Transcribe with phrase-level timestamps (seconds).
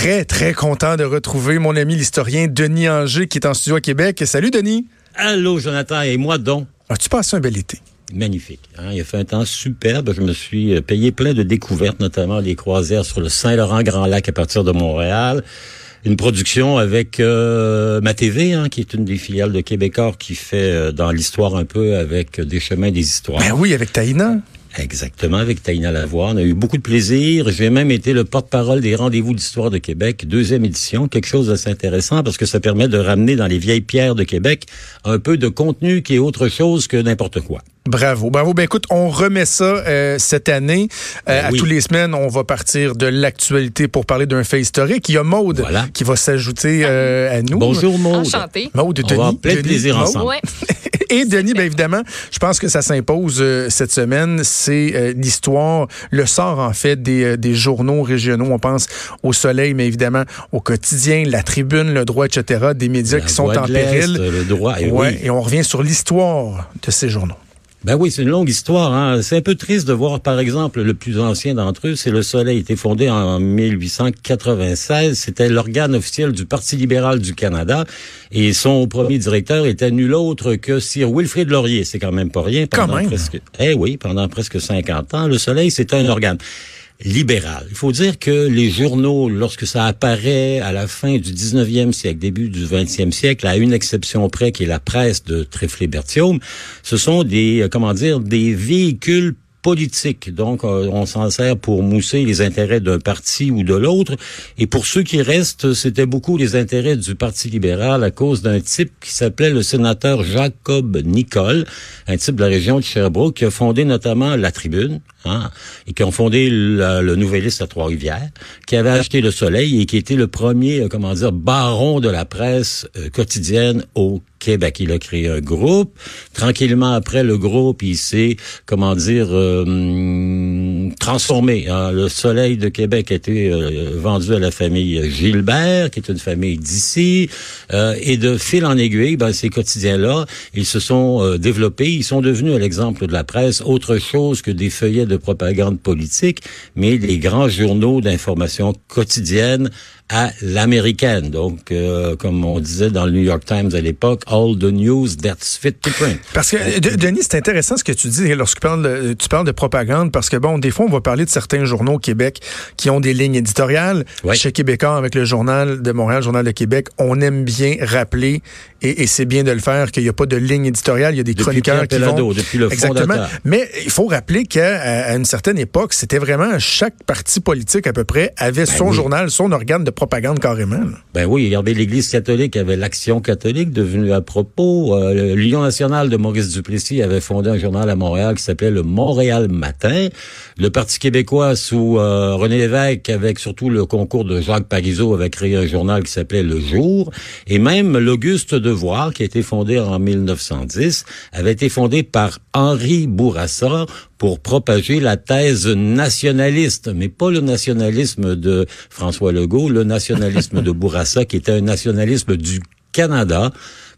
[0.00, 3.80] très, très content de retrouver mon ami l'historien Denis Anger qui est en studio à
[3.82, 4.22] Québec.
[4.24, 4.86] Salut Denis.
[5.14, 6.66] Allô Jonathan, et moi donc.
[6.88, 7.80] As-tu passé un bel été?
[8.14, 8.60] Magnifique.
[8.78, 8.92] Hein?
[8.94, 10.14] Il a fait un temps superbe.
[10.16, 14.32] Je me suis euh, payé plein de découvertes, notamment des croisières sur le Saint-Laurent-Grand-Lac à
[14.32, 15.44] partir de Montréal.
[16.06, 20.34] Une production avec euh, ma TV, hein, qui est une des filiales de Québécois qui
[20.34, 23.40] fait euh, dans l'histoire un peu avec des chemins des histoires.
[23.40, 24.38] Ben oui, avec Taïna.
[24.78, 26.28] Exactement, avec Taïna Lavoie.
[26.28, 27.50] On a eu beaucoup de plaisir.
[27.50, 31.70] J'ai même été le porte-parole des rendez-vous d'histoire de Québec, deuxième édition, quelque chose d'assez
[31.70, 34.66] intéressant parce que ça permet de ramener dans les vieilles pierres de Québec
[35.04, 37.62] un peu de contenu qui est autre chose que n'importe quoi.
[37.86, 38.52] Bravo, bravo.
[38.52, 40.88] Ben écoute, on remet ça euh, cette année.
[41.28, 44.60] Euh, ben à tous les semaines, on va partir de l'actualité pour parler d'un fait
[44.60, 45.08] historique.
[45.08, 45.64] Il y a Maude
[45.94, 47.58] qui va s'ajouter euh, à nous.
[47.58, 48.26] Bonjour Maude.
[48.26, 48.70] Enchantée.
[48.74, 49.18] Maude, Denis.
[49.18, 50.26] On va plein de plaisir ensemble.
[50.26, 50.40] Ouais.
[51.10, 54.42] Et Denis, bien évidemment, je pense que ça s'impose cette semaine.
[54.44, 58.48] C'est l'histoire, le sort en fait des, des, journaux régionaux.
[58.50, 58.86] On pense
[59.22, 62.68] au Soleil, mais évidemment au quotidien, la Tribune, le droit, etc.
[62.74, 64.14] Des médias qui sont en péril.
[64.14, 67.36] Le droit, et, ouais, et on revient sur l'histoire de ces journaux.
[67.82, 68.92] Ben oui, c'est une longue histoire.
[68.92, 69.22] Hein.
[69.22, 72.22] C'est un peu triste de voir, par exemple, le plus ancien d'entre eux, c'est Le
[72.22, 72.56] Soleil.
[72.56, 75.18] Il a été fondé en 1896.
[75.18, 77.86] C'était l'organe officiel du Parti libéral du Canada.
[78.32, 81.84] Et son premier directeur était nul autre que Sir Wilfrid Laurier.
[81.84, 82.66] C'est quand même pas rien.
[82.66, 83.06] Pendant quand même.
[83.06, 86.36] Presque, eh oui, pendant presque 50 ans, Le Soleil, c'était un organe
[87.04, 87.66] libéral.
[87.70, 92.18] Il faut dire que les journaux, lorsque ça apparaît à la fin du 19e siècle,
[92.18, 96.40] début du 20e siècle, à une exception près qui est la presse de Tréflé-Berthiaume,
[96.82, 100.34] ce sont des, euh, comment dire, des véhicules politique.
[100.34, 104.16] Donc, euh, on s'en sert pour mousser les intérêts d'un parti ou de l'autre.
[104.58, 108.60] Et pour ceux qui restent, c'était beaucoup les intérêts du Parti libéral à cause d'un
[108.60, 111.66] type qui s'appelait le sénateur Jacob Nicole,
[112.06, 115.50] un type de la région de Sherbrooke, qui a fondé notamment La Tribune, hein,
[115.86, 118.30] et qui ont fondé le, le Nouvelliste à Trois-Rivières,
[118.66, 122.08] qui avait acheté Le Soleil et qui était le premier, euh, comment dire, baron de
[122.08, 124.80] la presse euh, quotidienne au Québec.
[124.80, 125.96] Il a créé un groupe.
[126.34, 128.36] Tranquillement après, le groupe, il s'est,
[128.66, 129.64] comment dire, euh,
[130.94, 131.68] transformé.
[131.68, 131.92] Hein.
[131.92, 136.18] Le Soleil de Québec a été euh, vendu à la famille Gilbert, qui est une
[136.18, 137.28] famille d'ici.
[137.72, 141.90] Euh, et de fil en aiguille, ben, ces quotidiens-là, ils se sont développés.
[141.90, 145.80] Ils sont devenus, à l'exemple de la presse, autre chose que des feuillets de propagande
[145.80, 146.42] politique,
[146.76, 149.70] mais des grands journaux d'information quotidienne
[150.10, 151.30] à l'américaine.
[151.30, 155.08] Donc, euh, comme on disait dans le New York Times à l'époque, all the news
[155.22, 156.18] that's fit to print.
[156.34, 159.46] Parce que, Denis, c'est intéressant ce que tu dis lorsque tu parles, de, tu parles
[159.46, 162.40] de propagande, parce que, bon, des fois, on va parler de certains journaux au Québec
[162.76, 164.04] qui ont des lignes éditoriales.
[164.32, 168.42] Chez Québécois, avec le Journal de Montréal, Journal de Québec, on aime bien rappeler,
[168.82, 171.18] et, et c'est bien de le faire, qu'il n'y a pas de ligne éditoriale, il
[171.18, 172.32] y a des depuis chroniqueurs qui vont...
[172.32, 173.16] Depuis le Exactement.
[173.44, 178.04] Mais il faut rappeler qu'à une certaine époque, c'était vraiment chaque parti politique à peu
[178.04, 180.80] près avait ben son journal, son organe de propagande carrément.
[181.14, 184.94] Ben oui, regardez, l'Église catholique avait l'Action catholique devenue à propos.
[184.96, 188.82] Euh, L'Union nationale de Maurice Duplessis avait fondé un journal à Montréal qui s'appelait le
[188.82, 190.08] Montréal Matin.
[190.58, 195.30] Le Parti québécois sous euh, René Lévesque, avec surtout le concours de Jacques Parizeau, avait
[195.30, 197.10] créé un journal qui s'appelait Le Jour.
[197.46, 198.54] Et même l'Auguste
[199.14, 203.86] Qui a été fondé en 1910, avait été fondé par Henri Bourassa
[204.18, 210.70] pour propager la thèse nationaliste, mais pas le nationalisme de François Legault, le nationalisme de
[210.70, 212.60] Bourassa, qui était un nationalisme du
[212.92, 213.52] Canada,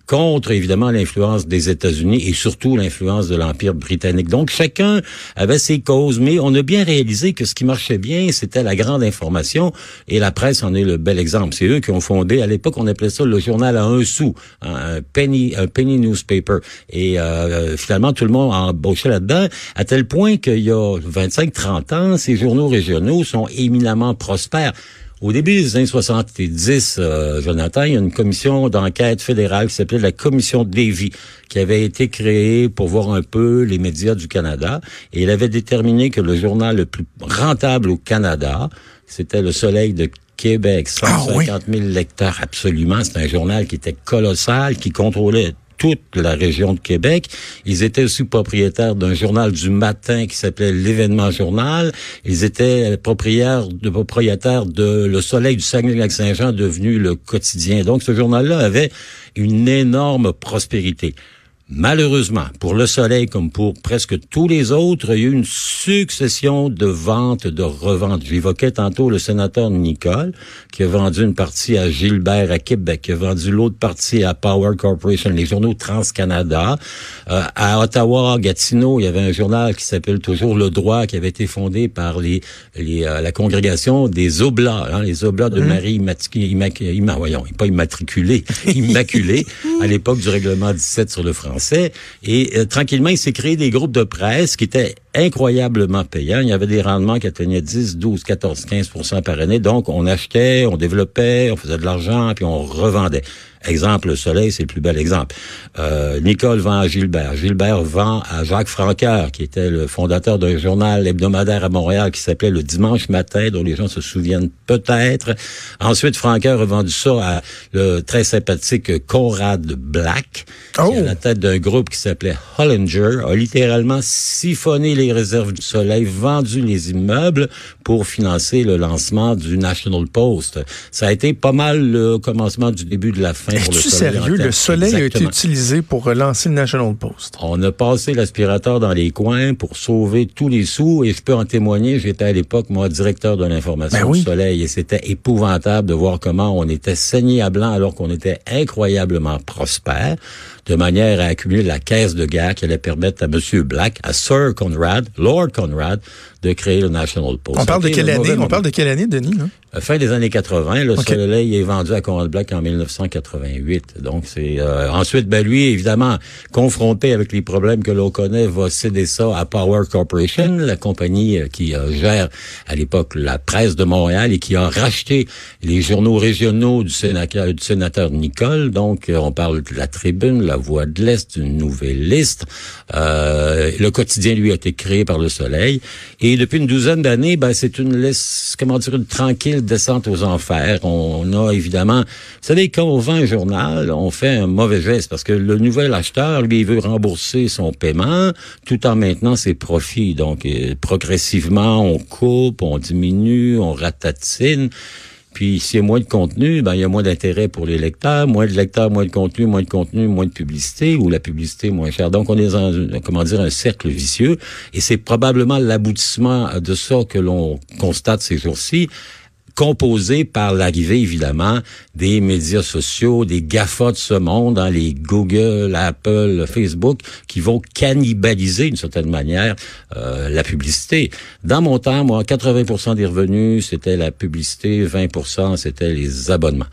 [0.06, 4.28] contre évidemment l'influence des États-Unis et surtout l'influence de l'Empire britannique.
[4.28, 5.00] Donc chacun
[5.36, 8.76] avait ses causes, mais on a bien réalisé que ce qui marchait bien, c'était la
[8.76, 9.72] grande information
[10.08, 11.54] et la presse en est le bel exemple.
[11.54, 14.34] C'est eux qui ont fondé, à l'époque on appelait ça le journal à un sou,
[14.60, 16.58] un penny, un penny newspaper.
[16.90, 20.98] Et euh, finalement tout le monde a embauché là-dedans, à tel point qu'il y a
[20.98, 24.72] 25-30 ans, ces journaux régionaux sont éminemment prospères.
[25.22, 29.74] Au début des années 70, euh, Jonathan, il y a une commission d'enquête fédérale qui
[29.74, 31.12] s'appelait la Commission Davy,
[31.48, 34.80] qui avait été créée pour voir un peu les médias du Canada.
[35.12, 38.68] Et il avait déterminé que le journal le plus rentable au Canada,
[39.06, 43.04] c'était Le Soleil de Québec, 150 000 lecteurs absolument.
[43.04, 47.28] C'est un journal qui était colossal, qui contrôlait toute la région de Québec.
[47.66, 51.90] Ils étaient aussi propriétaires d'un journal du matin qui s'appelait l'Événement Journal.
[52.24, 57.82] Ils étaient propriétaires de, propriétaires de Le Soleil du Saguenay-Lac-Saint-Jean, devenu le quotidien.
[57.82, 58.92] Donc, ce journal-là avait
[59.34, 61.16] une énorme prospérité.
[61.74, 65.46] Malheureusement, pour le Soleil comme pour presque tous les autres, il y a eu une
[65.46, 68.22] succession de ventes, de reventes.
[68.26, 70.32] J'évoquais tantôt le sénateur Nicole,
[70.70, 74.34] qui a vendu une partie à Gilbert à Québec, qui a vendu l'autre partie à
[74.34, 76.76] Power Corporation, les journaux Trans-Canada.
[77.30, 81.16] Euh, à Ottawa, Gatineau, il y avait un journal qui s'appelle toujours Le Droit, qui
[81.16, 82.42] avait été fondé par les,
[82.76, 85.66] les euh, la congrégation des Oblats, hein, les Oblats de mmh.
[85.66, 85.94] Marie
[86.34, 89.46] Immaculée, voyons, pas immatriculée, Immaculée,
[89.80, 91.61] à l'époque du règlement 17 sur le français.
[92.22, 96.40] Et euh, tranquillement, il s'est créé des groupes de presse qui étaient incroyablement payants.
[96.40, 99.58] Il y avait des rendements qui atteignaient 10, 12, 14, 15% par année.
[99.58, 103.22] Donc, on achetait, on développait, on faisait de l'argent, puis on revendait.
[103.64, 105.36] Exemple, le soleil, c'est le plus bel exemple.
[105.78, 107.36] Euh, Nicole vend à Gilbert.
[107.36, 112.20] Gilbert vend à Jacques Franqueur, qui était le fondateur d'un journal hebdomadaire à Montréal qui
[112.20, 115.34] s'appelait Le Dimanche Matin, dont les gens se souviennent peut-être.
[115.80, 117.42] Ensuite, Franqueur a vendu ça à
[117.72, 120.44] le très sympathique Conrad Black,
[120.74, 121.04] qui est à oh!
[121.04, 126.60] la tête d'un groupe qui s'appelait Hollinger, a littéralement siphonné les réserves du soleil, vendu
[126.60, 127.48] les immeubles
[127.82, 130.60] pour financer le lancement du National Post.
[130.90, 134.12] Ça a été pas mal le commencement du début de la fin pour le soleil.
[134.12, 134.36] sérieux?
[134.36, 137.36] Le soleil a été utilisé pour relancer le National Post.
[137.40, 141.34] On a passé l'aspirateur dans les coins pour sauver tous les sous et je peux
[141.34, 141.98] en témoigner.
[141.98, 146.20] J'étais à l'époque, moi, directeur de l'information ben du soleil et c'était épouvantable de voir
[146.20, 150.16] comment on était saigné à blanc alors qu'on était incroyablement prospère
[150.66, 153.62] de manière à accumuler la caisse de guerre qui allait permettre à M.
[153.62, 156.02] Black, à Sir Conrad, Lord Conrad,
[156.42, 157.60] de créer le National Post.
[157.60, 158.34] On parle de quelle année?
[158.38, 159.32] On parle de quelle année, Denis?
[159.74, 160.84] Euh, fin des années 80.
[160.84, 164.02] Le Soleil est vendu à Conrad Black en 1988.
[164.02, 166.18] Donc, c'est euh, ensuite, ben lui, évidemment,
[166.52, 171.38] confronté avec les problèmes que l'on connaît, va céder ça à Power Corporation, la compagnie
[171.38, 172.28] euh, qui gère
[172.66, 175.28] à l'époque la presse de Montréal et qui a racheté
[175.62, 178.70] les journaux régionaux du sénateur, du sénateur Nicole.
[178.70, 182.44] Donc, on parle de la Tribune, la Voix de l'Est, une nouvelle liste.
[182.92, 185.80] le quotidien, lui, a été créé par le Soleil
[186.20, 190.08] et et depuis une douzaine d'années, ben, c'est une laisse, comment dire, une tranquille descente
[190.08, 190.82] aux enfers.
[190.82, 192.06] On a évidemment, vous
[192.40, 195.92] savez, quand on vend un journal, on fait un mauvais geste parce que le nouvel
[195.92, 198.32] acheteur, lui, il veut rembourser son paiement
[198.64, 200.14] tout en maintenant ses profits.
[200.14, 204.70] Donc, euh, progressivement, on coupe, on diminue, on ratatine.
[205.32, 207.78] Puis s'il y a moins de contenu, ben il y a moins d'intérêt pour les
[207.78, 211.20] lecteurs, moins de lecteurs, moins de contenu, moins de contenu, moins de publicité ou la
[211.20, 212.10] publicité moins chère.
[212.10, 214.38] Donc on est dans comment dire un cercle vicieux.
[214.74, 218.88] Et c'est probablement l'aboutissement de ça que l'on constate ces jours-ci
[219.62, 221.60] composé par l'arrivée, évidemment,
[221.94, 226.98] des médias sociaux, des GAFA de ce monde, hein, les Google, Apple, Facebook,
[227.28, 229.54] qui vont cannibaliser, d'une certaine manière,
[229.96, 231.12] euh, la publicité.
[231.44, 236.66] Dans mon temps, moi, 80 des revenus, c'était la publicité, 20 c'était les abonnements.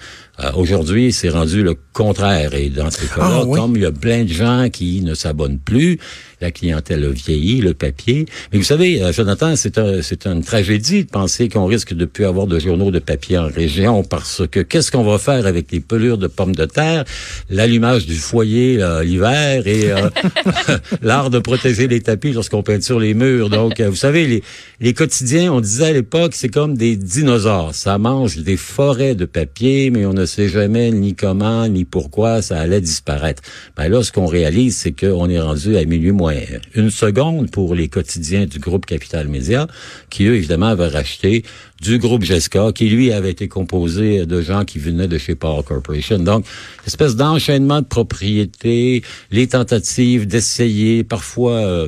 [0.44, 2.54] Euh, aujourd'hui, c'est rendu le contraire.
[2.54, 5.60] Et dans ces cas-là, ah, comme il y a plein de gens qui ne s'abonnent
[5.60, 6.00] plus,
[6.42, 8.26] la clientèle a vieilli, le papier.
[8.52, 12.06] Mais vous savez, euh, Jonathan, c'est un, c'est une tragédie de penser qu'on risque de
[12.06, 15.72] plus avoir de journaux de papier en région parce que qu'est-ce qu'on va faire avec
[15.72, 17.04] les pelures de pommes de terre,
[17.50, 20.10] l'allumage du foyer l'hiver et euh,
[21.02, 23.50] l'art de protéger les tapis lorsqu'on peinture les murs.
[23.50, 24.44] Donc, vous savez, les,
[24.80, 27.76] les quotidiens, on disait à l'époque, c'est comme des dinosaures.
[27.76, 32.42] Ça mange des forêts de papier, mais on ne sait jamais ni comment, ni pourquoi
[32.42, 33.42] ça allait disparaître.
[33.76, 36.36] Ben là, ce qu'on réalise, c'est qu'on est rendu à milieu moins
[36.76, 39.68] une seconde pour les quotidiens du groupe Capital Média,
[40.10, 41.44] qui eux, évidemment, avaient racheté
[41.81, 45.64] du groupe Jessica, qui lui avait été composé de gens qui venaient de chez Power
[45.64, 46.20] Corporation.
[46.20, 46.46] Donc,
[46.86, 51.54] espèce d'enchaînement de propriétés, les tentatives d'essayer parfois...
[51.54, 51.88] Euh,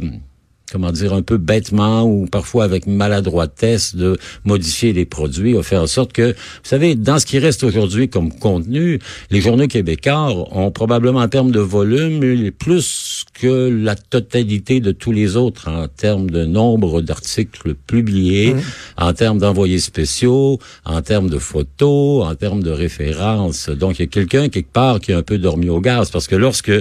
[0.72, 5.78] comment dire, un peu bêtement ou parfois avec maladroitesse de modifier les produits, a fait
[5.78, 10.30] en sorte que, vous savez, dans ce qui reste aujourd'hui comme contenu, les journaux québécois
[10.52, 15.88] ont probablement en termes de volume plus que la totalité de tous les autres en
[15.88, 18.62] termes de nombre d'articles publiés, mmh.
[18.98, 23.70] en termes d'envoyés spéciaux, en termes de photos, en termes de références.
[23.70, 26.28] Donc, il y a quelqu'un quelque part qui a un peu dormi au gaz parce
[26.28, 26.72] que lorsque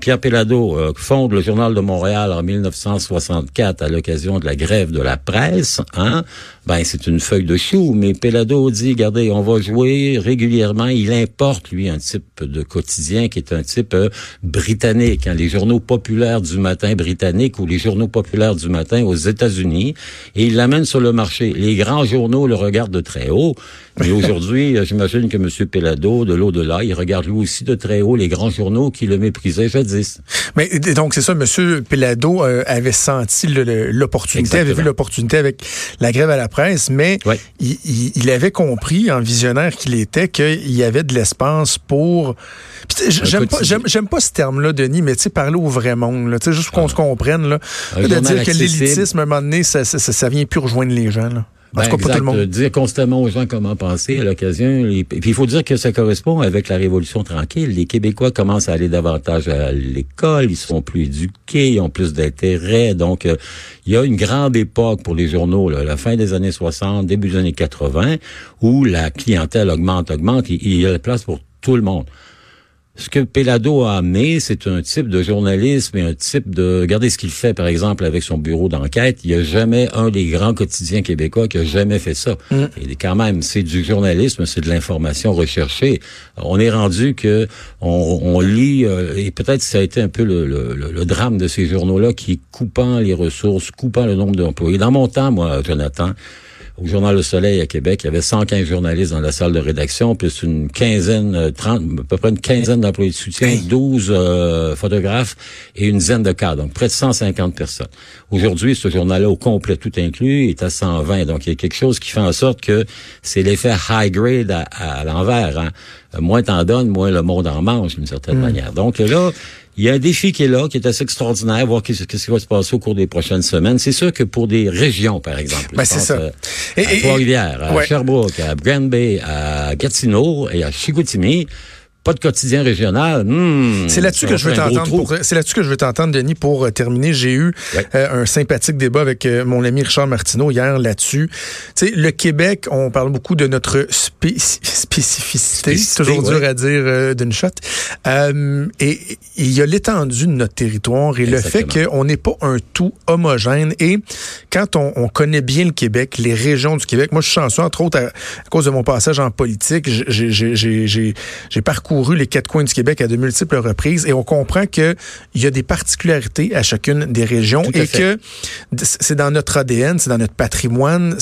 [0.00, 4.92] Pierre Pellado euh, fonde le Journal de Montréal en 1964 à l'occasion de la grève
[4.92, 5.80] de la presse.
[5.96, 6.22] Hein?
[6.66, 10.86] Ben, c'est une feuille de chou, mais Pellado dit, regardez, on va jouer régulièrement.
[10.86, 14.08] Il importe, lui, un type de quotidien qui est un type euh,
[14.44, 15.26] britannique.
[15.26, 15.34] Hein?
[15.34, 19.94] les journaux populaires du matin britanniques ou les journaux populaires du matin aux États-Unis.
[20.36, 21.52] Et il l'amène sur le marché.
[21.52, 23.56] Les grands journaux le regardent de très haut.
[23.98, 25.48] Mais aujourd'hui, j'imagine que M.
[25.66, 29.18] Pellado, de l'au-delà, il regarde lui aussi de très haut les grands journaux qui le
[29.18, 29.68] méprisaient
[30.56, 31.82] Mais donc, c'est ça, M.
[31.82, 35.62] Pelado euh, avait senti l'opportunité, avait vu l'opportunité avec
[36.00, 37.18] la grève à la presse, mais
[37.60, 42.36] il, avait compris, en visionnaire qu'il était, qu'il y avait de l'espace pour...
[43.08, 43.58] J'aime pas,
[44.10, 46.88] pas ce terme-là, Denis, mais tu sais, parler au vrai monde, là, juste qu'on ah.
[46.88, 47.58] se comprenne, là,
[47.96, 51.10] de dire que l'élitisme, à un moment donné, ça, ça, ça, vient plus rejoindre les
[51.10, 51.28] gens.
[51.28, 51.46] Là.
[51.74, 54.84] Ben, exact, Dire constamment aux gens comment penser à l'occasion.
[55.08, 57.70] Puis il faut dire que ça correspond avec la Révolution tranquille.
[57.70, 62.12] Les Québécois commencent à aller davantage à l'école, ils sont plus éduqués, ils ont plus
[62.12, 62.94] d'intérêt.
[62.94, 63.36] Donc euh,
[63.86, 67.06] il y a une grande époque pour les journaux, là, la fin des années 60,
[67.06, 68.16] début des années 80,
[68.60, 70.50] où la clientèle augmente, augmente.
[70.50, 72.04] il y a la place pour tout le monde.
[72.94, 76.80] Ce que Pelado a amené, c'est un type de journalisme et un type de...
[76.82, 79.20] Regardez ce qu'il fait, par exemple, avec son bureau d'enquête.
[79.24, 82.36] Il n'y a jamais un des grands quotidiens québécois qui a jamais fait ça.
[82.50, 82.64] Mm.
[82.90, 86.00] Et quand même, c'est du journalisme, c'est de l'information recherchée.
[86.36, 87.48] On est rendu que
[87.80, 91.48] on, lit, euh, et peut-être ça a été un peu le, le, le drame de
[91.48, 94.76] ces journaux-là, qui coupant les ressources, coupant le nombre d'employés.
[94.76, 96.10] Dans mon temps, moi, Jonathan,
[96.78, 99.58] au Journal Le Soleil à Québec, il y avait 115 journalistes dans la salle de
[99.58, 104.08] rédaction, plus une quinzaine, 30, euh, à peu près une quinzaine d'employés de soutien, 12
[104.10, 105.36] euh, photographes
[105.76, 107.88] et une dizaine de cadres, donc près de 150 personnes.
[108.30, 111.26] Aujourd'hui, ce journal-là, au complet, tout inclus, est à 120.
[111.26, 112.86] Donc, il y a quelque chose qui fait en sorte que
[113.20, 115.58] c'est l'effet high grade à, l'envers.
[115.58, 115.68] Hein.
[116.18, 118.42] Moins t'en donnes, moins le monde en mange, d'une certaine hmm.
[118.42, 118.72] manière.
[118.72, 119.30] Donc là,
[119.76, 122.30] il y a un défi qui est là, qui est assez extraordinaire, voir qu'est-ce qui
[122.30, 123.78] va se passer au cours des prochaines semaines.
[123.78, 126.30] C'est sûr que pour des régions, par exemple, ben, c'est ça.
[126.76, 131.46] À Trois-Rivières, à Sherbrooke, à Grand Bay, à Gatineau et à Chicoutimi,
[132.04, 133.24] pas de quotidien régional.
[133.24, 135.18] Hmm, c'est là-dessus que je veux t'entendre.
[135.22, 137.12] C'est là-dessus que je veux t'entendre, Denis, pour euh, terminer.
[137.12, 137.52] J'ai eu
[137.94, 141.30] euh, un sympathique débat avec euh, mon ami Richard Martineau hier là-dessus.
[141.76, 145.76] Tu sais, le Québec, on parle beaucoup de notre spécificité.
[145.76, 147.48] C'est toujours dur à dire d'une shot.
[148.80, 148.98] et
[149.36, 152.92] il y a l'étendue de notre territoire et le fait qu'on n'est pas un tout
[153.06, 153.74] homogène.
[153.78, 153.98] Et
[154.50, 157.62] quand on, on, connaît bien le Québec, les régions du Québec, moi je suis chanceux,
[157.62, 162.64] entre autres, à, à cause de mon passage en politique, j'ai parcouru les quatre coins
[162.64, 164.96] du Québec à de multiples reprises et on comprend qu'il
[165.34, 168.18] y a des particularités à chacune des régions et que
[168.76, 171.16] c'est dans notre ADN, c'est dans notre patrimoine,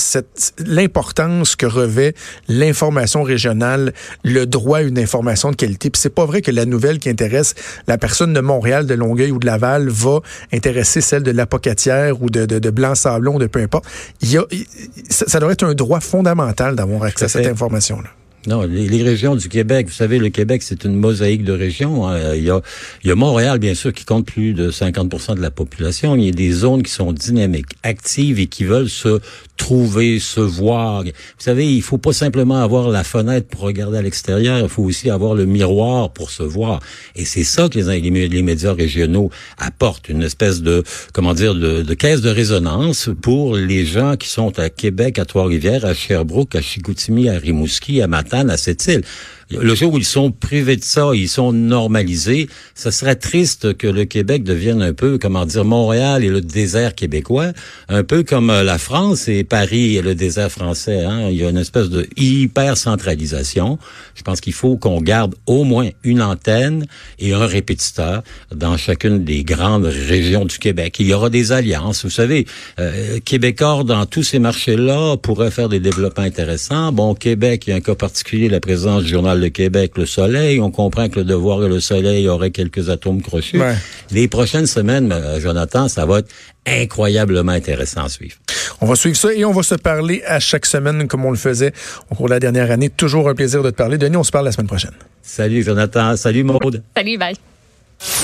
[0.59, 2.15] l'importance que revêt
[2.49, 3.93] l'information régionale,
[4.25, 5.91] le droit à une information de qualité.
[5.91, 7.55] Puis c'est pas vrai que la nouvelle qui intéresse
[7.87, 10.21] la personne de Montréal, de Longueuil ou de Laval va
[10.53, 13.85] intéresser celle de l'Apocatière ou de, de, Blanc-Sablon, de peu importe.
[14.23, 14.45] Il y a,
[15.09, 18.11] ça, ça doit être un droit fondamental d'avoir accès à cette information-là.
[18.47, 22.09] Non, les, régions du Québec, vous savez, le Québec, c'est une mosaïque de régions.
[22.09, 22.35] Hein.
[22.35, 22.63] Il, y a,
[23.05, 26.17] y a Montréal, bien sûr, qui compte plus de 50% de la population.
[26.17, 29.21] Il y a des zones qui sont dynamiques, actives et qui veulent se
[29.61, 31.03] trouver, se voir.
[31.05, 34.83] Vous savez, il faut pas simplement avoir la fenêtre pour regarder à l'extérieur, il faut
[34.83, 36.81] aussi avoir le miroir pour se voir.
[37.15, 40.83] Et c'est ça que les, les, médias régionaux apportent, une espèce de,
[41.13, 45.27] comment dire, de, de caisse de résonance pour les gens qui sont à Québec, à
[45.27, 49.03] Trois-Rivières, à Sherbrooke, à Chicoutimi, à Rimouski, à Matane, à Sept-Îles
[49.51, 53.87] le jour où ils sont privés de ça, ils sont normalisés, ça serait triste que
[53.87, 57.53] le Québec devienne un peu, comment dire, Montréal et le désert québécois,
[57.89, 61.05] un peu comme euh, la France et Paris et le désert français.
[61.05, 61.29] Hein.
[61.31, 63.79] Il y a une espèce de hyper centralisation.
[64.15, 66.87] Je pense qu'il faut qu'on garde au moins une antenne
[67.19, 68.23] et un répétiteur
[68.55, 70.97] dans chacune des grandes régions du Québec.
[71.01, 72.05] Il y aura des alliances.
[72.05, 72.47] Vous savez,
[72.79, 76.93] euh, Québécois dans tous ces marchés-là pourraient faire des développements intéressants.
[76.93, 80.05] Bon, Québec, il y a un cas particulier, la présence du journal le Québec, le
[80.05, 80.61] Soleil.
[80.61, 83.59] On comprend que le Devoir et le Soleil auraient quelques atomes crochus.
[84.11, 86.29] Les prochaines semaines, Jonathan, ça va être
[86.67, 88.37] incroyablement intéressant à suivre.
[88.83, 91.39] On va suivre ça et on va se parler à chaque semaine comme on le
[91.39, 91.73] faisait
[92.11, 92.91] au cours de la dernière année.
[92.91, 93.97] Toujours un plaisir de te parler.
[93.97, 94.95] Denis, on se parle la semaine prochaine.
[95.23, 96.15] Salut Jonathan.
[96.17, 96.83] Salut Maude.
[96.95, 97.35] Salut, bye.